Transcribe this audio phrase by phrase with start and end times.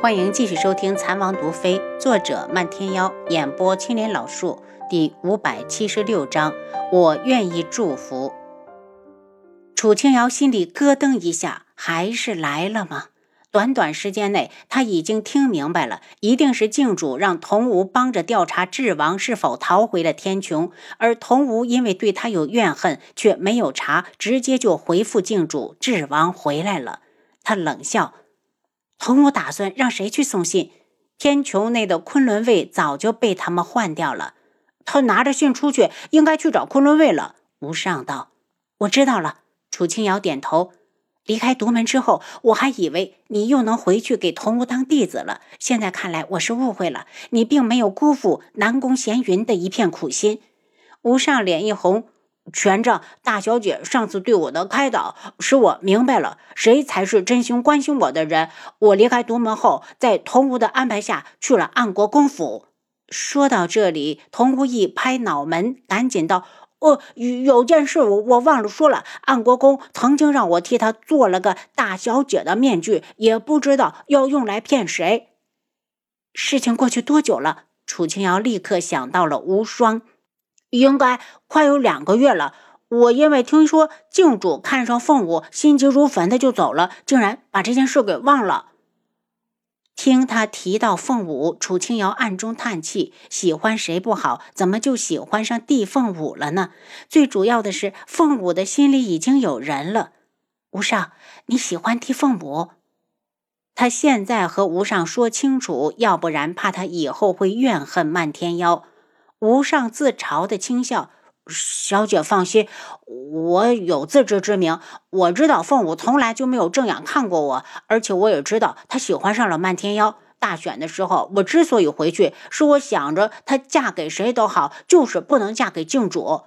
[0.00, 6.52] 欢迎继续收听《残王毒妃》，作者漫天妖，演播青莲老树，第五百七十六章。
[6.92, 8.32] 我愿意祝福。
[9.74, 13.06] 楚清瑶心里咯噔一下，还是来了吗？
[13.50, 27.00] 短短时间内，他已经听明白了，一定是靖主让童无帮着调查智王是否逃回了天穹，而童无因为对他有怨恨，却没有查，直接就回复靖主智王回来了。
[27.42, 28.12] 他冷笑。
[28.98, 30.70] 童武打算让谁去送信？
[31.18, 34.34] 天穹内的昆仑卫早就被他们换掉了。
[34.84, 37.36] 他拿着信出去，应该去找昆仑卫了。
[37.60, 38.30] 吴尚道
[38.78, 39.38] ：“我知道了。”
[39.70, 40.72] 楚清瑶点头。
[41.24, 45.40] 离开独门之后，我还以为你又能回去给童武当弟子了。
[45.58, 47.06] 现在看来，我是误会了。
[47.30, 50.42] 你并没有辜负南宫闲云的一片苦心。
[51.00, 52.04] 吴尚脸一红。
[52.52, 58.50] 权杖大小姐上次对我的开导，使我明白了谁才是真心关心我的人。
[58.78, 62.66] 我离开独门后，在童无的安排下去了暗国公府。
[63.08, 66.46] 说到这里，童无一拍脑门，赶紧道
[66.80, 69.04] ：“哦，有件事我我忘了说了。
[69.22, 75.30] 暗国公曾经让我替他做了个大小姐的面具，也不知道要用来骗谁。”
[76.34, 77.64] 事情过去多久了？
[77.86, 80.02] 楚清瑶立刻想到了无双。
[80.78, 82.54] 应该快有两个月了。
[82.88, 88.66] 我因为听说靖主看上凤舞，心急如焚的就走了，竟然把这件事给忘了。
[89.96, 96.70] 听他提到凤舞，楚清瑶暗中叹气：喜欢谁不好，怎么就喜欢上帝凤舞了呢？
[97.08, 100.10] 最主要的是，凤舞的心里已经有人了。
[100.72, 101.12] 吴尚，
[101.46, 102.70] 你喜欢帝凤舞？
[103.76, 108.84] 他现在和吴上说清楚，要不然怕他以后会怨恨漫天妖。
[109.44, 111.10] 无上自嘲的轻笑，
[111.46, 112.66] 小姐放心，
[113.06, 114.80] 我有自知之明。
[115.10, 120.16] 我知道凤舞从来就没有正眼看过我，而且我也知道她喜欢上了漫天妖。
[120.38, 126.44] 大选的时候，我之所以回去，是我想着她嫁给谁都好，就是不能嫁给靖主。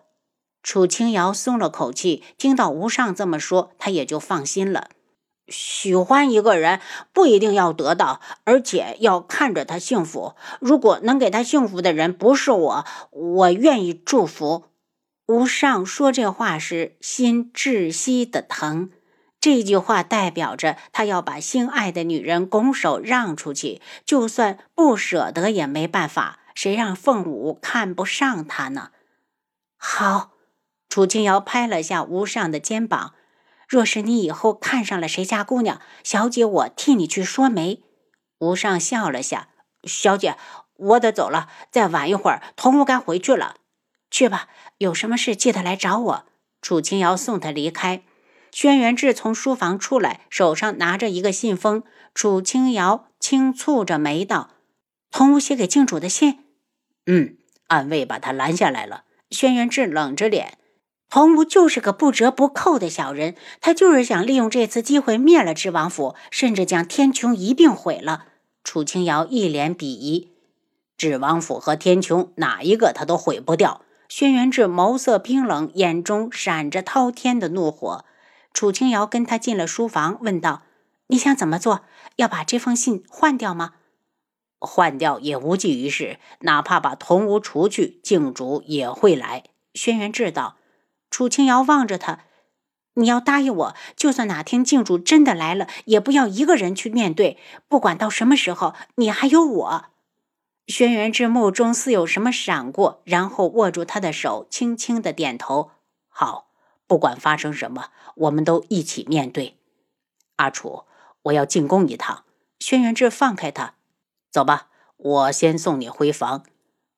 [0.64, 4.88] 楚清瑶松了口气，听到无上这么说，她也就放心了。
[5.48, 6.82] 喜欢一个人
[7.14, 10.36] 不一定要得到，而且要看着他幸福。
[10.60, 14.66] 如果能给他幸福的人不是我，我愿意祝福。
[15.28, 18.92] 吴尚说这话时，心窒息的疼。
[19.40, 26.40] 这句话代表着他要把心爱的女人拱手让出去，就算不舍得也没办法。
[26.56, 28.90] 谁让凤舞看不上他呢？
[29.78, 30.32] 好，
[30.90, 33.14] 楚清瑶拍了下吴尚的肩膀。
[33.68, 37.84] 若是你以后看上了谁家姑娘，小姐我替你去说媒。
[38.40, 39.50] 吴尚笑了下，
[39.84, 40.38] 小姐，
[40.76, 43.58] 我得走了，再晚一会儿，童无该回去了。
[44.10, 44.48] 去吧，
[44.78, 46.26] 有什么事记得来找我。
[46.62, 48.04] 楚清瑶送他离开。
[48.52, 51.84] 轩辕志从书房出来，手上拿着一个信封。
[52.16, 54.52] 楚清瑶轻蹙着眉道
[55.12, 56.46] ：“童无写给靖主的信。”
[57.06, 59.04] 嗯，暗卫把他拦下来了。
[59.30, 60.57] 轩辕志冷着脸。
[61.10, 68.26] 童无就是个不折不扣的小人，他就是想利用这次机会灭了智王府，甚至将天穹一并毁了。
[68.64, 70.34] 楚清瑶一脸鄙夷
[70.98, 78.04] ：“智王府和天穹哪一个他都毁不掉。”轩辕志眸色冰冷，眼中闪着滔天的怒火。
[78.54, 80.64] 楚清瑶跟他进了书房，问道
[81.08, 81.82] ：“你想怎么做？
[82.18, 83.76] 要把这封信换掉吗
[84.60, 90.58] ？”“换掉也无济于事，哪怕把童无除去，靖主也会来。”轩辕志道。
[91.10, 92.20] 楚清瑶望着他
[92.96, 97.38] ：“你要答应我，就算哪天靖主真的来了，也不要一个人去面对。
[97.68, 99.86] 不管到什么时候，你还有我。”
[100.68, 105.72] 轩辕志目中似有什么闪过，然后握住他的手，轻轻的点头
[106.10, 106.50] ：“好，
[106.88, 109.58] 不管发生什么，我们都一起面对。”
[110.36, 110.84] 阿楚，
[111.24, 112.26] 我要进宫一趟。
[112.60, 113.76] 轩辕志放开他
[114.30, 114.68] ：“走吧，
[114.98, 116.44] 我先送你回房。”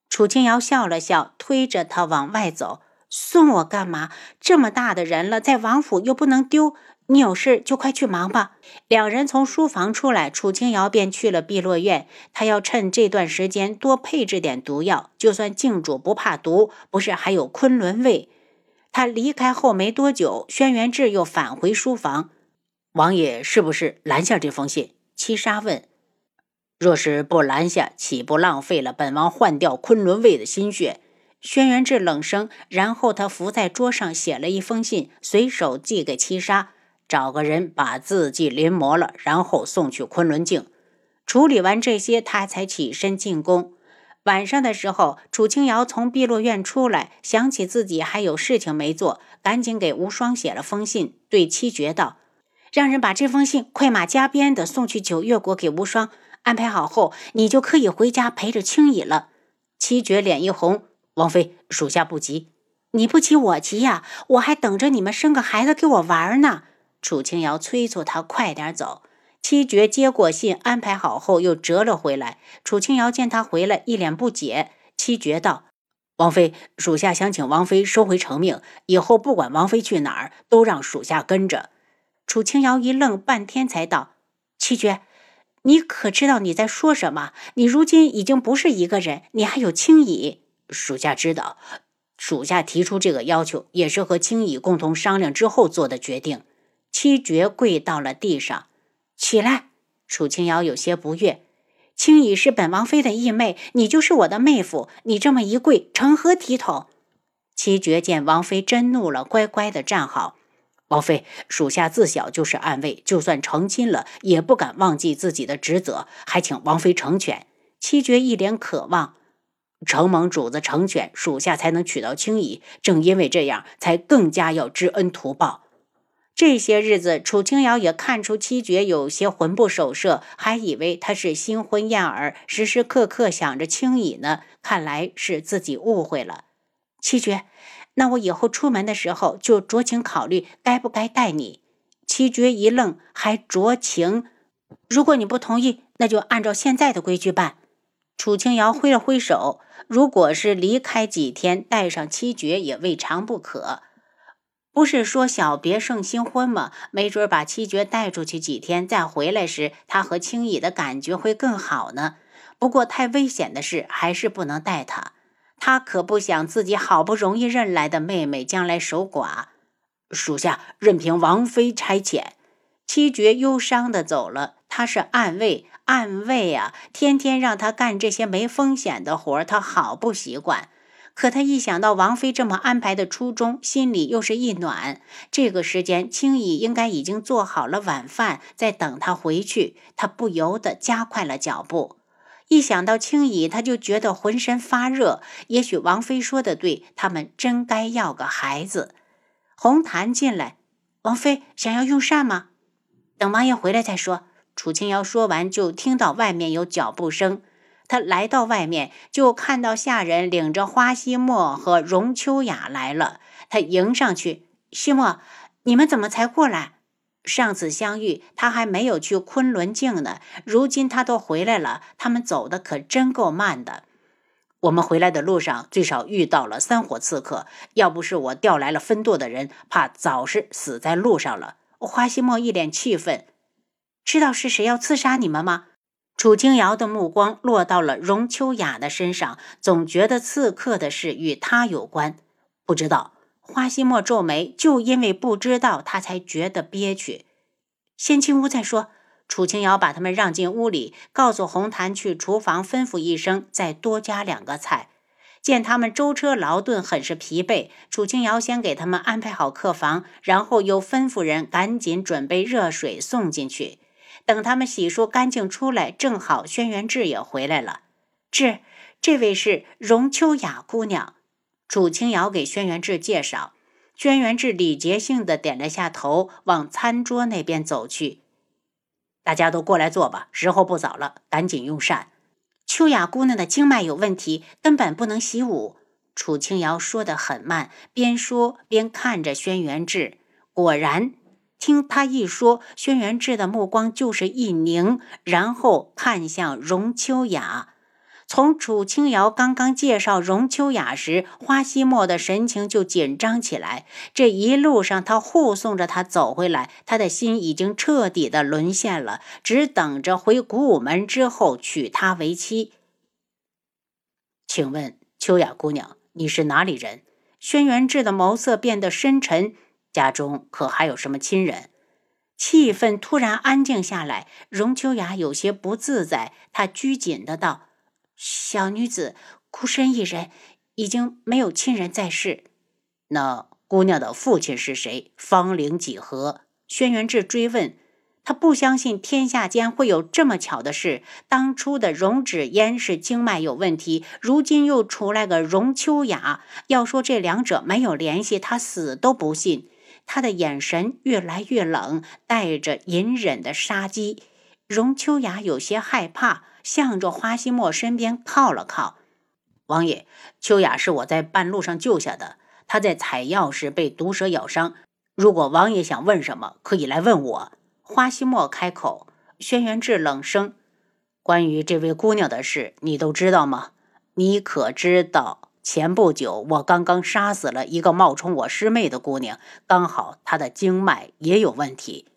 [0.09, 2.81] 楚清瑶笑了笑，推着他往外走。
[3.09, 4.09] 送我干嘛？
[4.39, 6.75] 这么大的人了，在王府又不能丢。
[7.07, 8.51] 你有事就快去忙吧。
[8.87, 12.07] 两人从书房出来，楚清瑶便去了碧落院。
[12.33, 18.29] 他要趁这段时间多配置点毒药，就算靖主不怕毒，不是还有昆仑卫？
[18.91, 22.29] 他离开后没多久，轩辕志又返回书房。
[22.93, 24.93] 王爷是不是拦下这封信？
[25.15, 25.83] 七杀问。
[26.77, 30.99] 若是不拦下，岂不浪费了本王换掉昆仑卫的心血？
[31.41, 36.71] 轩辕志冷声，然后他伏在桌上写了一封信，随手寄给七杀，
[37.07, 40.65] 找个人把字迹临摹了，然后送去昆仑镜。
[41.25, 43.73] 处理完这些，他才起身进宫。
[44.23, 52.17] 晚上的时候，楚清瑶从碧落院出来，想起自己还有事情没做，赶紧给无双写了封信，对七绝道
[52.73, 56.09] ：“让人把这封信快马加鞭的送去九月国给无双。
[56.43, 59.29] 安排好后，你就可以回家陪着青姨了。
[59.77, 60.83] 七绝脸一红，
[61.19, 62.49] 王妃属下不急。
[62.91, 66.63] 你不急我急呀，我还等着你们生个孩子给我玩呢。
[67.01, 69.03] 楚清瑶催促他快点走。
[69.41, 72.39] 七绝接过信，安排好后又折了回来。
[72.63, 74.71] 楚清瑶见他回来，一脸不解。
[74.97, 75.65] 七绝道
[76.17, 81.69] ：“王妃，属下想请王妃收回成命，以后不管王妃去哪儿，都让属下跟着。”
[82.27, 84.15] 楚清瑶一愣，半天才道
[84.59, 85.01] ：“七绝，
[85.63, 87.31] 你可知道你在说什么？
[87.53, 91.57] 你如今已经不是一个人，你还有青姨。”属下知道。
[92.17, 96.41] 属下提出这个要求，也是和青姨共同商量之后做的决定。
[96.91, 98.67] 七绝跪到了地上，
[99.15, 99.69] 起来。
[100.07, 101.45] 楚清瑶有些不悦
[101.95, 106.87] ：“青姨是本王妃的义妹，你就是我的妹夫，你这么一跪，成何体统？”
[107.55, 110.35] 七绝见王妃真怒了，乖乖的站好。
[110.87, 117.45] 王妃，属下自小就是暗卫，就算成亲了，也不敢忘记自己的职责，还请王妃成全。
[117.79, 119.13] 七绝一脸渴望。
[119.85, 122.61] 承蒙主子成全，属下才能娶到青姨。
[122.81, 125.63] 正因为这样，才更加要知恩图报。
[126.35, 134.41] 这些日子，楚清瑶也看出七绝有些魂不守舍，还以为他是新婚燕尔，时时刻刻想着青姨呢。
[134.61, 136.45] 看来是自己误会了。
[137.01, 137.43] 七绝，
[137.95, 141.61] 那我以后出门的时候就酌情考虑该不该带你。
[142.07, 144.23] 七绝一愣，还酌情？
[144.87, 147.58] 如果你不同意，那就按照现在的规矩办。
[148.19, 153.81] 楚清瑶挥了挥手，如果是离开几天，带上七绝也未尝不可。
[154.73, 156.73] 不是说小别胜新婚吗？
[156.91, 162.17] 没准把七绝带出去几天，再回来时，他和青姨的感觉会更好呢。
[162.57, 165.13] 不过太危险的事，还是不能带他。
[165.57, 169.45] 他可不想自己好不容易认来的妹妹将来守寡。
[170.11, 172.31] 属下任凭王妃差遣。
[172.85, 174.55] 七绝忧伤的走了。
[174.67, 175.65] 他是暗卫。
[175.89, 180.69] 暗卫啊，天天让他干这些没风险的活，他好不习惯。
[181.15, 185.01] 可他一想到王妃这么安排的初衷，心里又是一暖。
[185.31, 189.77] 这个时间，青姨应该已经做好了晚饭，在等他回去。
[189.95, 191.97] 他不由得加快了脚步。
[192.49, 195.23] 一想到青姨，他就觉得浑身发热。
[195.47, 198.93] 也许王妃说的对，他们真该要个孩子。
[199.55, 200.57] 红檀进来，
[201.01, 202.49] 王妃想要用膳吗？
[203.17, 204.25] 等王爷回来再说。
[204.59, 207.41] 楚清瑶说完，就听到外面有脚步声。
[207.87, 213.21] 他来到外面，就看到下人领着花希墨和荣秋雅来了。
[213.49, 215.21] 他迎上去：“希墨，
[215.63, 216.73] 你们怎么才过来？
[217.23, 220.19] 上次相遇，他还没有去昆仑镜呢。
[220.43, 223.83] 如今他都回来了，他们走的可真够慢的。
[224.59, 227.45] 我们回来的路上，最少遇到了三伙刺客。
[227.75, 233.23] 要不是我调来了分舵的人，怕早是死在路上了。”花希墨一脸气愤。
[234.09, 235.65] 知道是谁要刺杀你们吗？
[236.17, 242.15] 楚清瑶的目光落到了荣秋雅的身上，总觉得刺客的事与他有关。
[242.65, 243.13] 不知道。
[243.39, 247.25] 花希墨皱眉，就因为不知道，他才觉得憋屈。
[247.97, 248.87] 先进屋再说。
[249.27, 254.89] 楚清瑶把他们让进屋里，告诉红檀去厨房吩咐一声，再多加两个菜。
[255.39, 263.77] 见他们舟车劳顿，很是疲惫，楚清瑶先给他们安排好客房，然后又吩咐人赶紧准备热水送进去。
[264.29, 267.79] 等他们洗漱干净出来，正好轩辕志也回来了。
[268.29, 268.59] 志，
[269.01, 271.15] 这位是荣秋雅姑娘。
[271.67, 273.53] 楚清瑶给轩辕志介绍。
[273.95, 278.19] 轩辕志礼节性的点了下头，往餐桌那边走去。
[279.23, 282.11] 大家都过来坐吧，时候不早了，赶紧用膳。
[282.67, 285.77] 秋雅姑娘的经脉有问题，根本不能习武。
[286.13, 290.19] 楚清瑶说的很慢，边说边看着轩辕志。
[290.53, 291.13] 果然。
[291.59, 297.73] 听他一说，轩辕志的目光就是一凝，然后看向荣秋雅。
[298.25, 303.87] 从楚清瑶刚刚介绍荣秋雅时，花希墨的神情就紧张起来。
[304.13, 312.71] 这一路上，他护送着她走回来，他的心已经彻底的沦陷了，只等着回古武门之后娶她为妻。
[314.47, 317.01] 请问秋雅姑娘，你是哪里人？
[317.39, 319.55] 轩辕志的眸色变得深沉。
[319.91, 321.69] 家中可还有什么亲人？
[322.37, 327.63] 气氛突然安静下来，荣秋雅有些不自在，她拘谨的道
[328.15, 329.13] ：“小女子
[329.49, 330.29] 孤身一人，
[330.75, 332.45] 已经没有亲人在世。
[333.09, 335.11] 那姑娘的父亲是谁？
[335.17, 337.75] 芳龄几何？”轩辕志追问。
[338.23, 341.01] 他不相信天下间会有这么巧的事。
[341.27, 346.41] 当初的荣芷嫣是经脉有问题，如今又出来个荣秋雅。
[346.67, 349.67] 要说这两者没有联系，他死都不信。
[350.11, 354.23] 他的眼神越来越冷，带着隐忍的杀机。
[354.67, 358.95] 荣秋雅有些害怕，向着花希墨身边靠了靠。
[359.67, 360.07] 王爷，
[360.41, 364.73] 秋雅是我在半路上救下的，她在采药时被毒蛇咬伤。
[365.13, 367.51] 如果王爷想问什么，可以来问我。
[367.83, 369.05] 花希墨开口。
[369.39, 370.55] 轩辕志冷声
[371.21, 373.73] ：“关于这位姑娘的事，你都知道吗？
[374.15, 382.07] 你可知道？”前不久，我刚刚杀死了一个冒充我师妹的姑娘，刚好她的经脉也有问题。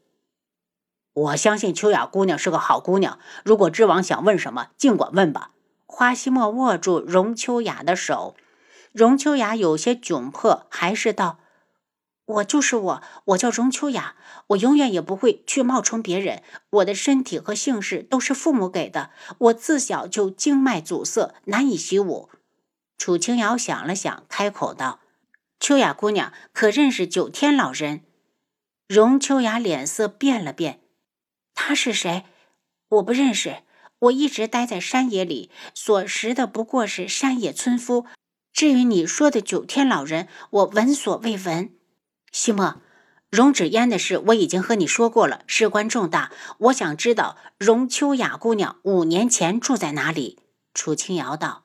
[1.13, 3.19] 我相信秋雅姑娘是个好姑娘。
[3.45, 5.51] 如果知王想问什么，尽管问吧。
[5.85, 8.35] 花希墨握住荣秋雅的手，
[8.93, 11.39] 荣秋雅有些窘迫，还是道
[12.25, 16.43] ：“我就是我，我叫荣秋雅，我永远也不会去冒充别人。
[16.71, 22.31] 我的身体和姓氏都是父母给的，我自小就经脉阻塞，难以习武。”
[23.03, 25.01] 楚清瑶想了想，开口道
[25.59, 28.03] ：“秋雅姑娘可认识九天老人？”
[28.87, 30.83] 荣秋雅脸色变了变
[31.53, 32.23] ：“他是谁？
[32.91, 33.65] 我不认识。
[33.99, 38.07] 我一直待在山野里，所识的不过是山野村夫。
[38.53, 41.75] 至于你说的九天老人，我闻所未闻。”
[42.31, 42.81] 西莫，
[43.31, 46.31] 荣芷烟的事我已经和你说过了，事关重大。
[46.59, 50.39] 我想知道荣秋雅姑娘五年前住在哪里。”
[50.73, 51.65] 楚清瑶道。